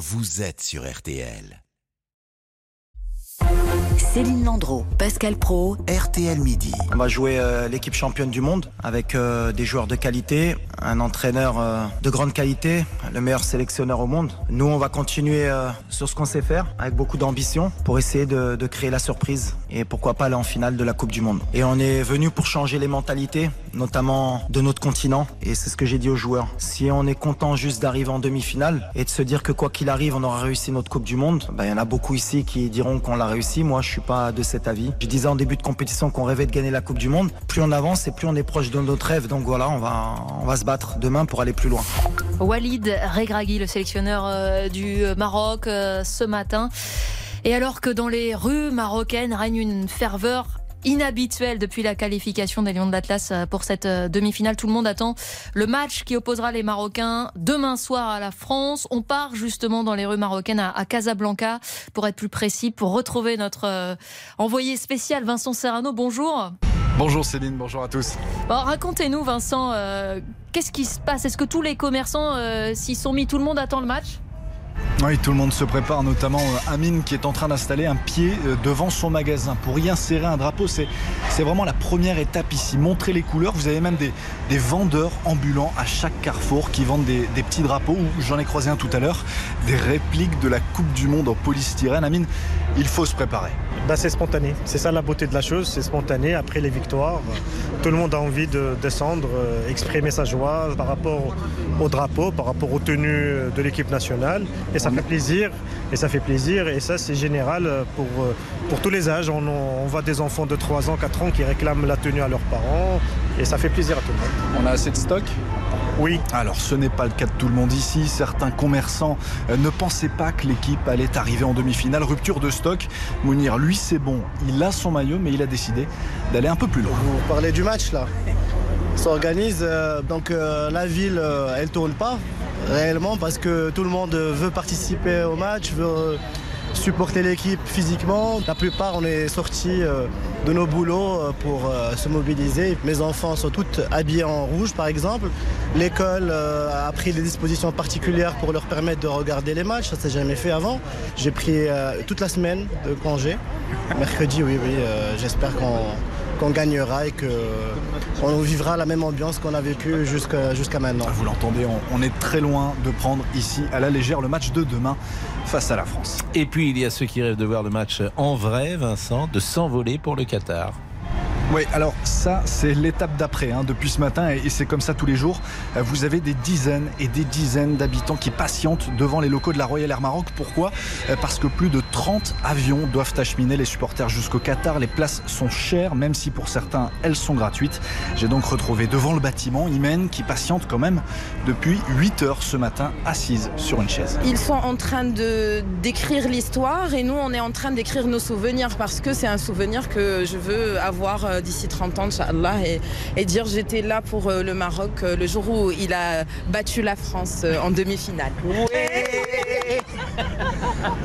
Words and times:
vous 0.00 0.40
êtes 0.40 0.62
sur 0.62 0.90
RTL. 0.90 1.62
Céline 4.12 4.44
Landreau, 4.44 4.84
Pascal 4.98 5.36
Pro, 5.36 5.76
RTL 5.88 6.40
Midi. 6.40 6.72
On 6.92 6.96
va 6.96 7.06
jouer 7.06 7.38
euh, 7.38 7.68
l'équipe 7.68 7.94
championne 7.94 8.30
du 8.30 8.40
monde 8.40 8.66
avec 8.82 9.14
euh, 9.14 9.52
des 9.52 9.64
joueurs 9.64 9.86
de 9.86 9.94
qualité, 9.94 10.56
un 10.82 10.98
entraîneur 10.98 11.60
euh, 11.60 11.84
de 12.02 12.10
grande 12.10 12.32
qualité, 12.32 12.84
le 13.12 13.20
meilleur 13.20 13.44
sélectionneur 13.44 14.00
au 14.00 14.08
monde. 14.08 14.32
Nous, 14.48 14.66
on 14.66 14.78
va 14.78 14.88
continuer 14.88 15.48
euh, 15.48 15.68
sur 15.90 16.08
ce 16.08 16.16
qu'on 16.16 16.24
sait 16.24 16.42
faire 16.42 16.66
avec 16.78 16.94
beaucoup 16.96 17.18
d'ambition 17.18 17.70
pour 17.84 18.00
essayer 18.00 18.26
de, 18.26 18.56
de 18.56 18.66
créer 18.66 18.90
la 18.90 18.98
surprise 18.98 19.54
et 19.70 19.84
pourquoi 19.84 20.14
pas 20.14 20.24
aller 20.26 20.34
en 20.34 20.42
finale 20.42 20.76
de 20.76 20.82
la 20.82 20.92
Coupe 20.92 21.12
du 21.12 21.20
Monde. 21.20 21.40
Et 21.54 21.62
on 21.62 21.78
est 21.78 22.02
venu 22.02 22.30
pour 22.30 22.46
changer 22.46 22.80
les 22.80 22.88
mentalités, 22.88 23.50
notamment 23.74 24.42
de 24.50 24.60
notre 24.60 24.80
continent. 24.80 25.28
Et 25.42 25.54
c'est 25.54 25.70
ce 25.70 25.76
que 25.76 25.86
j'ai 25.86 25.98
dit 25.98 26.08
aux 26.08 26.16
joueurs. 26.16 26.48
Si 26.58 26.90
on 26.90 27.06
est 27.06 27.14
content 27.14 27.54
juste 27.54 27.80
d'arriver 27.80 28.10
en 28.10 28.18
demi-finale 28.18 28.90
et 28.96 29.04
de 29.04 29.10
se 29.10 29.22
dire 29.22 29.44
que 29.44 29.52
quoi 29.52 29.70
qu'il 29.70 29.88
arrive, 29.88 30.16
on 30.16 30.24
aura 30.24 30.40
réussi 30.40 30.72
notre 30.72 30.90
Coupe 30.90 31.04
du 31.04 31.14
Monde, 31.14 31.44
ben, 31.52 31.64
il 31.64 31.70
y 31.70 31.72
en 31.72 31.78
a 31.78 31.84
beaucoup 31.84 32.14
ici 32.14 32.44
qui 32.44 32.70
diront 32.70 32.98
qu'on 32.98 33.14
l'a 33.14 33.26
réussi. 33.26 33.62
Moi, 33.62 33.82
je 33.82 33.88
suis 33.90 33.99
pas 34.00 34.32
de 34.32 34.42
cet 34.42 34.68
avis. 34.68 34.92
Je 35.00 35.06
disais 35.06 35.28
en 35.28 35.36
début 35.36 35.56
de 35.56 35.62
compétition 35.62 36.10
qu'on 36.10 36.24
rêvait 36.24 36.46
de 36.46 36.52
gagner 36.52 36.70
la 36.70 36.80
Coupe 36.80 36.98
du 36.98 37.08
Monde. 37.08 37.30
Plus 37.46 37.62
on 37.62 37.72
avance 37.72 38.06
et 38.08 38.10
plus 38.10 38.26
on 38.26 38.34
est 38.36 38.42
proche 38.42 38.70
de 38.70 38.80
notre 38.80 39.06
rêve. 39.06 39.26
Donc 39.26 39.44
voilà, 39.44 39.68
on 39.70 39.78
va, 39.78 40.14
on 40.42 40.46
va 40.46 40.56
se 40.56 40.64
battre 40.64 40.98
demain 40.98 41.24
pour 41.24 41.40
aller 41.40 41.52
plus 41.52 41.68
loin. 41.68 41.82
Walid 42.38 42.92
Regragui, 43.14 43.58
le 43.58 43.66
sélectionneur 43.66 44.24
euh, 44.26 44.68
du 44.68 45.02
Maroc, 45.16 45.66
euh, 45.66 46.04
ce 46.04 46.24
matin. 46.24 46.68
Et 47.44 47.54
alors 47.54 47.80
que 47.80 47.90
dans 47.90 48.08
les 48.08 48.34
rues 48.34 48.70
marocaines 48.70 49.32
règne 49.32 49.56
une 49.56 49.88
ferveur 49.88 50.59
inhabituelle 50.84 51.58
depuis 51.58 51.82
la 51.82 51.94
qualification 51.94 52.62
des 52.62 52.72
Lions 52.72 52.86
de 52.86 52.92
l'Atlas 52.92 53.30
euh, 53.30 53.46
pour 53.46 53.64
cette 53.64 53.86
demi-finale. 53.86 54.56
Tout 54.56 54.66
le 54.66 54.72
monde 54.72 54.86
attend 54.86 55.14
le 55.54 55.66
match 55.66 56.04
qui 56.04 56.16
opposera 56.16 56.52
les 56.52 56.62
Marocains 56.62 57.30
demain 57.36 57.76
soir 57.76 58.08
à 58.08 58.20
la 58.20 58.30
France. 58.30 58.86
On 58.90 59.02
part 59.02 59.34
justement 59.34 59.84
dans 59.84 59.94
les 59.94 60.06
rues 60.06 60.16
marocaines 60.16 60.60
à, 60.60 60.84
Casablanca 60.84 61.60
pour 61.92 62.06
être 62.06 62.16
plus 62.16 62.28
précis, 62.28 62.70
pour 62.70 62.92
retrouver 62.92 63.36
notre 63.36 63.96
envoyé 64.38 64.76
spécial 64.76 65.24
Vincent 65.24 65.52
Serrano. 65.52 65.92
Bonjour. 65.92 66.52
Bonjour 67.00 67.24
Céline, 67.24 67.56
bonjour 67.56 67.82
à 67.82 67.88
tous. 67.88 68.16
Bon, 68.46 68.56
Racontez-nous 68.56 69.24
Vincent, 69.24 69.72
euh, 69.72 70.20
qu'est-ce 70.52 70.70
qui 70.70 70.84
se 70.84 71.00
passe? 71.00 71.24
Est-ce 71.24 71.38
que 71.38 71.44
tous 71.44 71.62
les 71.62 71.74
commerçants 71.74 72.34
euh, 72.34 72.74
s'y 72.74 72.94
sont 72.94 73.14
mis? 73.14 73.26
Tout 73.26 73.38
le 73.38 73.44
monde 73.44 73.58
attend 73.58 73.80
le 73.80 73.86
match? 73.86 74.20
Oui, 75.02 75.16
tout 75.16 75.30
le 75.30 75.36
monde 75.38 75.52
se 75.52 75.64
prépare, 75.64 76.02
notamment 76.02 76.40
euh, 76.40 76.72
Amine 76.72 77.02
qui 77.02 77.14
est 77.14 77.24
en 77.24 77.32
train 77.32 77.48
d'installer 77.48 77.86
un 77.86 77.96
pied 77.96 78.34
devant 78.62 78.90
son 78.90 79.08
magasin 79.08 79.56
pour 79.62 79.78
y 79.78 79.88
insérer 79.88 80.26
un 80.26 80.36
drapeau. 80.36 80.66
C'est, 80.66 80.88
vraiment 81.42 81.64
la 81.64 81.72
première 81.72 82.18
étape 82.18 82.52
ici. 82.52 82.76
Montrer 82.76 83.14
les 83.14 83.22
couleurs. 83.22 83.54
Vous 83.54 83.66
avez 83.66 83.80
même 83.80 83.96
des, 83.96 84.12
vendeurs 84.58 85.12
ambulants 85.24 85.72
à 85.78 85.86
chaque 85.86 86.20
carrefour 86.20 86.70
qui 86.70 86.84
vendent 86.84 87.06
des, 87.06 87.26
petits 87.42 87.62
drapeaux. 87.62 87.94
Ou 87.94 88.20
j'en 88.20 88.38
ai 88.38 88.44
croisé 88.44 88.68
un 88.68 88.76
tout 88.76 88.90
à 88.92 88.98
l'heure, 88.98 89.24
des 89.66 89.74
répliques 89.74 90.38
de 90.40 90.48
la 90.48 90.60
Coupe 90.60 90.92
du 90.92 91.08
Monde 91.08 91.28
en 91.28 91.34
polystyrène. 91.34 92.04
Amine, 92.04 92.26
il 92.76 92.86
faut 92.86 93.06
se 93.06 93.14
préparer. 93.14 93.52
Ben, 93.88 93.96
c'est 93.96 94.10
spontané. 94.10 94.54
C'est 94.66 94.76
ça 94.76 94.92
la 94.92 95.00
beauté 95.00 95.26
de 95.26 95.32
la 95.32 95.40
chose. 95.40 95.66
C'est 95.66 95.80
spontané. 95.80 96.34
Après 96.34 96.60
les 96.60 96.68
victoires, 96.68 97.22
tout 97.82 97.90
le 97.90 97.96
monde 97.96 98.14
a 98.14 98.20
envie 98.20 98.46
de 98.46 98.76
descendre, 98.82 99.28
exprimer 99.70 100.10
sa 100.10 100.26
joie 100.26 100.68
par 100.76 100.88
rapport 100.88 101.34
au 101.80 101.88
drapeau, 101.88 102.32
par 102.32 102.44
rapport 102.44 102.70
aux 102.70 102.80
tenues 102.80 103.50
de 103.56 103.62
l'équipe 103.62 103.90
nationale. 103.90 104.44
Et 104.74 104.78
ça 104.78 104.90
fait 104.90 105.02
plaisir. 105.02 105.50
Et 105.92 105.96
ça 105.96 106.08
fait 106.08 106.20
plaisir. 106.20 106.68
Et 106.68 106.80
ça, 106.80 106.98
c'est 106.98 107.14
général 107.14 107.68
pour, 107.96 108.06
pour 108.68 108.80
tous 108.80 108.90
les 108.90 109.08
âges. 109.08 109.28
On, 109.28 109.46
on 109.46 109.86
voit 109.86 110.02
des 110.02 110.20
enfants 110.20 110.46
de 110.46 110.56
3 110.56 110.90
ans, 110.90 110.96
4 110.96 111.22
ans 111.22 111.30
qui 111.30 111.44
réclament 111.44 111.86
la 111.86 111.96
tenue 111.96 112.22
à 112.22 112.28
leurs 112.28 112.40
parents. 112.40 113.00
Et 113.38 113.44
ça 113.44 113.58
fait 113.58 113.68
plaisir 113.68 113.98
à 113.98 114.00
tout 114.00 114.12
le 114.12 114.18
monde. 114.18 114.62
On 114.62 114.66
a 114.66 114.72
assez 114.72 114.90
de 114.90 114.96
stock? 114.96 115.22
Oui. 115.98 116.18
Alors 116.32 116.56
ce 116.56 116.74
n'est 116.74 116.88
pas 116.88 117.04
le 117.04 117.10
cas 117.10 117.26
de 117.26 117.32
tout 117.32 117.48
le 117.48 117.54
monde 117.54 117.72
ici. 117.72 118.08
Certains 118.08 118.50
commerçants 118.50 119.18
ne 119.54 119.68
pensaient 119.68 120.08
pas 120.08 120.32
que 120.32 120.46
l'équipe 120.46 120.86
allait 120.88 121.14
arriver 121.18 121.44
en 121.44 121.52
demi-finale. 121.52 122.02
Rupture 122.04 122.40
de 122.40 122.48
stock. 122.48 122.86
Mounir, 123.24 123.58
lui 123.58 123.76
c'est 123.76 123.98
bon. 123.98 124.20
Il 124.48 124.62
a 124.62 124.72
son 124.72 124.92
maillot 124.92 125.18
mais 125.20 125.32
il 125.32 125.42
a 125.42 125.46
décidé 125.46 125.86
d'aller 126.32 126.48
un 126.48 126.56
peu 126.56 126.68
plus 126.68 126.80
loin. 126.80 126.96
Vous 127.04 127.18
parlez 127.28 127.52
du 127.52 127.62
match 127.62 127.92
là? 127.92 128.06
S'organise. 128.96 129.58
Euh, 129.62 130.02
donc 130.02 130.30
euh, 130.30 130.70
la 130.70 130.86
ville, 130.86 131.18
euh, 131.18 131.56
elle 131.58 131.70
tourne 131.70 131.92
pas 131.92 132.18
réellement 132.70 133.16
parce 133.16 133.38
que 133.38 133.70
tout 133.70 133.84
le 133.84 133.90
monde 133.90 134.14
veut 134.14 134.50
participer 134.50 135.22
au 135.22 135.34
match, 135.34 135.72
veut 135.72 136.18
supporter 136.74 137.22
l'équipe 137.22 137.60
physiquement. 137.64 138.40
La 138.46 138.54
plupart, 138.54 138.94
on 138.96 139.04
est 139.04 139.28
sortis 139.28 139.80
de 140.46 140.52
nos 140.52 140.66
boulots 140.66 141.32
pour 141.40 141.72
se 141.96 142.08
mobiliser. 142.08 142.78
Mes 142.84 143.00
enfants 143.00 143.34
sont 143.34 143.50
tous 143.50 143.80
habillés 143.90 144.22
en 144.22 144.44
rouge, 144.44 144.72
par 144.74 144.86
exemple. 144.86 145.30
L'école 145.74 146.30
a 146.30 146.92
pris 146.92 147.12
des 147.12 147.22
dispositions 147.22 147.72
particulières 147.72 148.36
pour 148.36 148.52
leur 148.52 148.66
permettre 148.66 149.00
de 149.00 149.08
regarder 149.08 149.52
les 149.54 149.64
matchs. 149.64 149.88
Ça 149.88 149.96
s'est 149.96 150.10
jamais 150.10 150.36
fait 150.36 150.52
avant. 150.52 150.80
J'ai 151.16 151.32
pris 151.32 151.66
toute 152.06 152.20
la 152.20 152.28
semaine 152.28 152.68
de 152.86 152.94
congé. 152.94 153.36
Mercredi, 153.98 154.44
oui, 154.44 154.56
oui. 154.62 154.74
J'espère 155.18 155.56
qu'on 155.56 155.80
qu'on 156.40 156.50
gagnera 156.50 157.06
et 157.06 157.12
qu'on 157.12 158.38
vivra 158.40 158.78
la 158.78 158.86
même 158.86 159.04
ambiance 159.04 159.38
qu'on 159.38 159.52
a 159.52 159.60
vécu 159.60 160.06
jusqu'à 160.06 160.78
maintenant. 160.80 161.04
Vous 161.12 161.24
l'entendez, 161.24 161.66
on, 161.66 161.78
on 161.94 162.00
est 162.00 162.18
très 162.18 162.40
loin 162.40 162.72
de 162.82 162.90
prendre 162.90 163.24
ici 163.34 163.62
à 163.72 163.78
la 163.78 163.90
légère 163.90 164.22
le 164.22 164.28
match 164.28 164.50
de 164.52 164.64
demain 164.64 164.96
face 165.44 165.70
à 165.70 165.76
la 165.76 165.84
France. 165.84 166.18
Et 166.34 166.46
puis 166.46 166.70
il 166.70 166.78
y 166.78 166.86
a 166.86 166.90
ceux 166.90 167.04
qui 167.04 167.20
rêvent 167.20 167.36
de 167.36 167.44
voir 167.44 167.62
le 167.62 167.68
match 167.70 168.02
en 168.16 168.36
vrai, 168.36 168.76
Vincent, 168.76 169.28
de 169.30 169.38
s'envoler 169.38 169.98
pour 169.98 170.16
le 170.16 170.24
Qatar. 170.24 170.72
Oui, 171.52 171.62
alors 171.72 171.94
ça, 172.04 172.42
c'est 172.44 172.74
l'étape 172.74 173.16
d'après, 173.16 173.50
hein, 173.50 173.64
depuis 173.66 173.90
ce 173.90 173.98
matin, 173.98 174.30
et 174.30 174.48
c'est 174.48 174.66
comme 174.66 174.80
ça 174.80 174.94
tous 174.94 175.04
les 175.06 175.16
jours. 175.16 175.40
Vous 175.74 176.04
avez 176.04 176.20
des 176.20 176.34
dizaines 176.34 176.86
et 177.00 177.08
des 177.08 177.24
dizaines 177.24 177.74
d'habitants 177.74 178.14
qui 178.14 178.30
patientent 178.30 178.88
devant 178.96 179.18
les 179.18 179.28
locaux 179.28 179.52
de 179.52 179.58
la 179.58 179.66
Royal 179.66 179.90
Air 179.90 180.00
Maroc. 180.00 180.26
Pourquoi? 180.36 180.70
Parce 181.20 181.40
que 181.40 181.48
plus 181.48 181.68
de 181.68 181.82
30 181.90 182.36
avions 182.44 182.86
doivent 182.92 183.14
acheminer 183.16 183.56
les 183.56 183.64
supporters 183.64 184.08
jusqu'au 184.08 184.38
Qatar. 184.38 184.78
Les 184.78 184.86
places 184.86 185.24
sont 185.26 185.50
chères, 185.50 185.96
même 185.96 186.14
si 186.14 186.30
pour 186.30 186.48
certains, 186.48 186.92
elles 187.02 187.16
sont 187.16 187.34
gratuites. 187.34 187.80
J'ai 188.14 188.28
donc 188.28 188.44
retrouvé 188.44 188.86
devant 188.86 189.12
le 189.12 189.20
bâtiment 189.20 189.66
Imen 189.66 190.08
qui 190.08 190.22
patiente 190.22 190.68
quand 190.68 190.78
même 190.78 191.02
depuis 191.46 191.80
8 191.98 192.22
heures 192.22 192.44
ce 192.44 192.56
matin, 192.56 192.92
assise 193.04 193.50
sur 193.56 193.82
une 193.82 193.88
chaise. 193.88 194.20
Ils 194.24 194.38
sont 194.38 194.52
en 194.52 194.76
train 194.76 195.02
d'écrire 195.02 196.28
l'histoire 196.28 196.94
et 196.94 197.02
nous, 197.02 197.14
on 197.14 197.32
est 197.32 197.40
en 197.40 197.50
train 197.50 197.72
d'écrire 197.72 198.06
nos 198.06 198.20
souvenirs 198.20 198.76
parce 198.76 199.00
que 199.00 199.12
c'est 199.12 199.26
un 199.26 199.38
souvenir 199.38 199.88
que 199.88 200.24
je 200.24 200.36
veux 200.36 200.78
avoir 200.78 201.39
d'ici 201.40 201.68
30 201.68 201.98
ans, 201.98 202.04
Inch'Allah, 202.04 202.56
et, 202.64 202.80
et 203.16 203.24
dire 203.24 203.46
j'étais 203.46 203.82
là 203.82 204.02
pour 204.02 204.28
euh, 204.28 204.42
le 204.42 204.54
Maroc 204.54 204.90
euh, 205.02 205.16
le 205.16 205.26
jour 205.26 205.48
où 205.48 205.70
il 205.70 205.92
a 205.92 206.24
battu 206.48 206.82
la 206.82 206.96
France 206.96 207.42
euh, 207.44 207.60
en 207.60 207.70
demi-finale. 207.70 208.32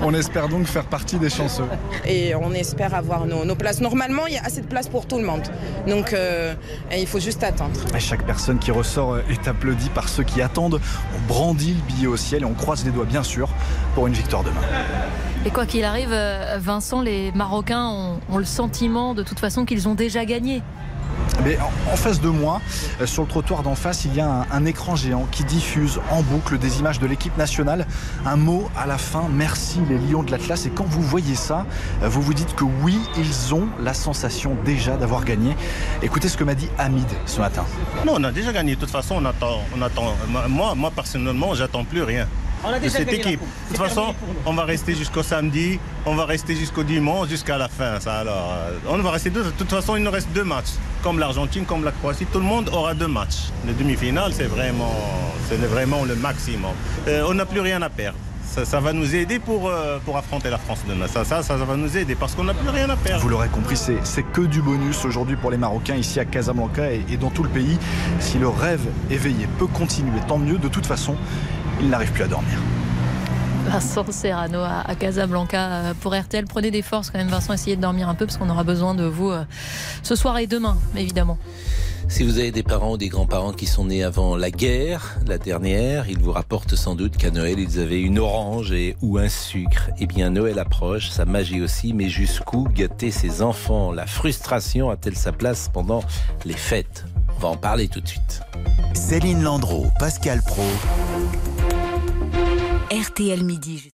On 0.01 0.13
espère 0.13 0.47
donc 0.47 0.67
faire 0.67 0.85
partie 0.85 1.17
des 1.17 1.29
chanceux. 1.29 1.65
Et 2.05 2.35
on 2.35 2.53
espère 2.53 2.93
avoir 2.93 3.25
nos, 3.25 3.45
nos 3.45 3.55
places. 3.55 3.81
Normalement, 3.81 4.27
il 4.27 4.33
y 4.33 4.37
a 4.37 4.43
assez 4.43 4.61
de 4.61 4.67
place 4.67 4.87
pour 4.87 5.07
tout 5.07 5.17
le 5.17 5.25
monde. 5.25 5.43
Donc 5.87 6.13
euh, 6.13 6.53
il 6.95 7.07
faut 7.07 7.19
juste 7.19 7.43
attendre. 7.43 7.79
Et 7.95 7.99
chaque 7.99 8.25
personne 8.25 8.59
qui 8.59 8.71
ressort 8.71 9.17
est 9.29 9.47
applaudie 9.47 9.89
par 9.89 10.09
ceux 10.09 10.23
qui 10.23 10.41
attendent. 10.41 10.79
On 11.15 11.27
brandit 11.27 11.73
le 11.73 11.93
billet 11.93 12.07
au 12.07 12.17
ciel 12.17 12.43
et 12.43 12.45
on 12.45 12.53
croise 12.53 12.85
les 12.85 12.91
doigts, 12.91 13.05
bien 13.05 13.23
sûr, 13.23 13.49
pour 13.93 14.07
une 14.07 14.13
victoire 14.13 14.43
demain. 14.43 14.61
Et 15.45 15.51
quoi 15.51 15.67
qu'il 15.67 15.83
arrive, 15.83 16.15
Vincent, 16.57 17.01
les 17.01 17.31
Marocains 17.33 17.87
ont, 17.87 18.19
ont 18.31 18.37
le 18.39 18.45
sentiment 18.45 19.13
de 19.13 19.21
toute 19.21 19.39
façon 19.39 19.63
qu'ils 19.63 19.87
ont 19.87 19.93
déjà 19.93 20.25
gagné. 20.25 20.63
Mais 21.43 21.57
en 21.91 21.95
face 21.95 22.19
de 22.19 22.29
moi, 22.29 22.61
sur 23.05 23.23
le 23.23 23.29
trottoir 23.29 23.61
d'en 23.61 23.75
face, 23.75 24.05
il 24.05 24.15
y 24.15 24.21
a 24.21 24.27
un, 24.27 24.45
un, 24.51 24.65
écran 24.65 24.95
géant 24.95 25.27
qui 25.31 25.43
diffuse 25.43 25.99
en 26.09 26.23
boucle 26.23 26.57
des 26.57 26.79
images 26.79 26.99
de 26.99 27.05
l'équipe 27.05 27.37
nationale. 27.37 27.85
Un 28.25 28.37
mot 28.37 28.69
à 28.75 28.87
la 28.87 28.97
fin, 28.97 29.27
merci 29.31 29.79
les 29.87 29.99
Lions 29.99 30.23
de 30.23 30.31
l'Atlas. 30.31 30.65
Et 30.65 30.71
quand 30.71 30.85
vous 30.85 31.01
voyez 31.01 31.35
ça, 31.35 31.65
vous 32.01 32.21
vous 32.21 32.33
dites 32.33 32.55
que 32.55 32.63
oui, 32.63 32.97
ils 33.17 33.53
ont 33.53 33.67
la 33.79 33.93
sensation 33.93 34.57
déjà 34.65 34.97
d'avoir 34.97 35.25
gagné. 35.25 35.55
Écoutez 36.01 36.27
ce 36.27 36.37
que 36.37 36.43
m'a 36.43 36.55
dit 36.55 36.69
Hamid 36.79 37.07
ce 37.27 37.39
matin. 37.39 37.65
Non, 38.05 38.13
on 38.15 38.23
a 38.23 38.31
déjà 38.31 38.51
gagné. 38.51 38.75
De 38.75 38.79
toute 38.79 38.89
façon, 38.89 39.15
on 39.19 39.25
attend. 39.25 39.59
On 39.77 39.81
attend. 39.83 40.15
Moi, 40.49 40.73
moi 40.73 40.91
personnellement, 40.95 41.53
j'attends 41.53 41.83
plus 41.83 42.01
rien 42.01 42.27
de 42.81 42.89
cette 42.89 43.11
équipe. 43.13 43.39
De 43.39 43.75
toute 43.75 43.77
façon, 43.77 44.13
on 44.45 44.53
va 44.53 44.65
rester 44.65 44.95
jusqu'au 44.95 45.23
samedi, 45.23 45.79
on 46.05 46.15
va 46.15 46.25
rester 46.25 46.55
jusqu'au 46.55 46.83
dimanche, 46.83 47.29
jusqu'à 47.29 47.57
la 47.57 47.67
fin. 47.67 47.99
Ça, 47.99 48.19
alors, 48.19 48.57
on 48.87 48.97
va 48.97 49.11
rester 49.11 49.29
deux. 49.29 49.43
De 49.43 49.49
toute 49.51 49.69
façon, 49.69 49.95
il 49.95 50.03
nous 50.03 50.11
reste 50.11 50.29
deux 50.33 50.43
matchs. 50.43 50.73
Comme 51.03 51.19
l'Argentine, 51.19 51.65
comme 51.65 51.83
la 51.83 51.91
Croatie, 51.91 52.25
tout 52.25 52.39
le 52.39 52.45
monde 52.45 52.69
aura 52.69 52.93
deux 52.93 53.07
matchs. 53.07 53.51
Le 53.65 53.73
demi-finale, 53.73 54.33
c'est 54.33 54.47
vraiment, 54.47 54.95
c'est 55.49 55.57
vraiment 55.57 56.03
le 56.03 56.15
maximum. 56.15 56.73
Euh, 57.07 57.25
on 57.27 57.33
n'a 57.35 57.45
plus 57.45 57.59
rien 57.59 57.81
à 57.81 57.89
perdre. 57.89 58.17
Ça, 58.43 58.63
ça, 58.63 58.79
va 58.79 58.93
nous 58.93 59.15
aider 59.15 59.37
pour, 59.37 59.67
euh, 59.67 59.97
pour 60.05 60.15
affronter 60.15 60.49
la 60.49 60.57
France 60.57 60.79
demain. 60.87 61.07
Ça, 61.07 61.25
ça, 61.25 61.43
ça, 61.43 61.57
ça 61.57 61.65
va 61.65 61.75
nous 61.75 61.97
aider 61.97 62.15
parce 62.15 62.35
qu'on 62.35 62.45
n'a 62.45 62.53
plus 62.53 62.69
rien 62.69 62.89
à 62.89 62.95
perdre. 62.95 63.21
Vous 63.21 63.27
l'aurez 63.27 63.49
compris, 63.49 63.75
c'est 63.75 64.23
que 64.23 64.41
du 64.41 64.61
bonus 64.61 65.03
aujourd'hui 65.03 65.35
pour 65.35 65.51
les 65.51 65.57
Marocains 65.57 65.95
ici 65.95 66.21
à 66.21 66.25
Casablanca 66.25 66.89
et, 66.89 67.03
et 67.09 67.17
dans 67.17 67.31
tout 67.31 67.43
le 67.43 67.49
pays. 67.49 67.77
Si 68.19 68.37
le 68.37 68.47
rêve 68.47 68.87
éveillé 69.11 69.47
peut 69.59 69.67
continuer, 69.67 70.21
tant 70.27 70.37
mieux. 70.37 70.57
De 70.57 70.69
toute 70.69 70.85
façon, 70.85 71.17
il 71.79 71.89
n'arrive 71.89 72.11
plus 72.11 72.23
à 72.23 72.27
dormir. 72.27 72.59
Vincent 73.67 74.05
Serrano 74.11 74.59
à 74.59 74.93
Casablanca 74.95 75.93
pour 76.01 76.15
RTL. 76.15 76.45
Prenez 76.45 76.69
des 76.69 76.83
forces 76.83 77.09
quand 77.09 77.17
même, 77.17 77.29
Vincent. 77.29 77.53
Essayez 77.53 77.75
de 77.75 77.81
dormir 77.81 78.07
un 78.07 78.15
peu 78.15 78.27
parce 78.27 78.37
qu'on 78.37 78.49
aura 78.49 78.63
besoin 78.63 78.93
de 78.93 79.05
vous 79.05 79.31
ce 80.03 80.15
soir 80.15 80.37
et 80.37 80.45
demain, 80.45 80.77
évidemment. 80.95 81.39
Si 82.07 82.23
vous 82.23 82.37
avez 82.37 82.51
des 82.51 82.61
parents 82.61 82.91
ou 82.91 82.97
des 82.97 83.09
grands-parents 83.09 83.53
qui 83.53 83.65
sont 83.65 83.85
nés 83.85 84.03
avant 84.03 84.35
la 84.35 84.51
guerre, 84.51 85.17
la 85.27 85.39
dernière, 85.39 86.07
ils 86.07 86.19
vous 86.19 86.31
rapportent 86.31 86.75
sans 86.75 86.93
doute 86.93 87.17
qu'à 87.17 87.31
Noël, 87.31 87.57
ils 87.57 87.79
avaient 87.79 88.01
une 88.01 88.19
orange 88.19 88.71
et 88.71 88.95
ou 89.01 89.17
un 89.17 89.27
sucre. 89.27 89.89
Eh 89.99 90.05
bien, 90.05 90.29
Noël 90.29 90.59
approche, 90.59 91.09
sa 91.09 91.25
magie 91.25 91.61
aussi, 91.61 91.93
mais 91.93 92.07
jusqu'où 92.07 92.67
gâter 92.71 93.09
ses 93.09 93.41
enfants? 93.41 93.91
La 93.91 94.05
frustration 94.05 94.91
a-t-elle 94.91 95.17
sa 95.17 95.31
place 95.31 95.71
pendant 95.73 96.03
les 96.45 96.53
fêtes? 96.53 97.05
On 97.37 97.39
va 97.39 97.47
en 97.47 97.57
parler 97.57 97.87
tout 97.87 98.01
de 98.01 98.07
suite. 98.07 98.41
Céline 98.93 99.41
Landreau, 99.41 99.87
Pascal 99.97 100.43
Pro. 100.43 100.61
RTL 102.89 103.43
Midi. 103.43 103.94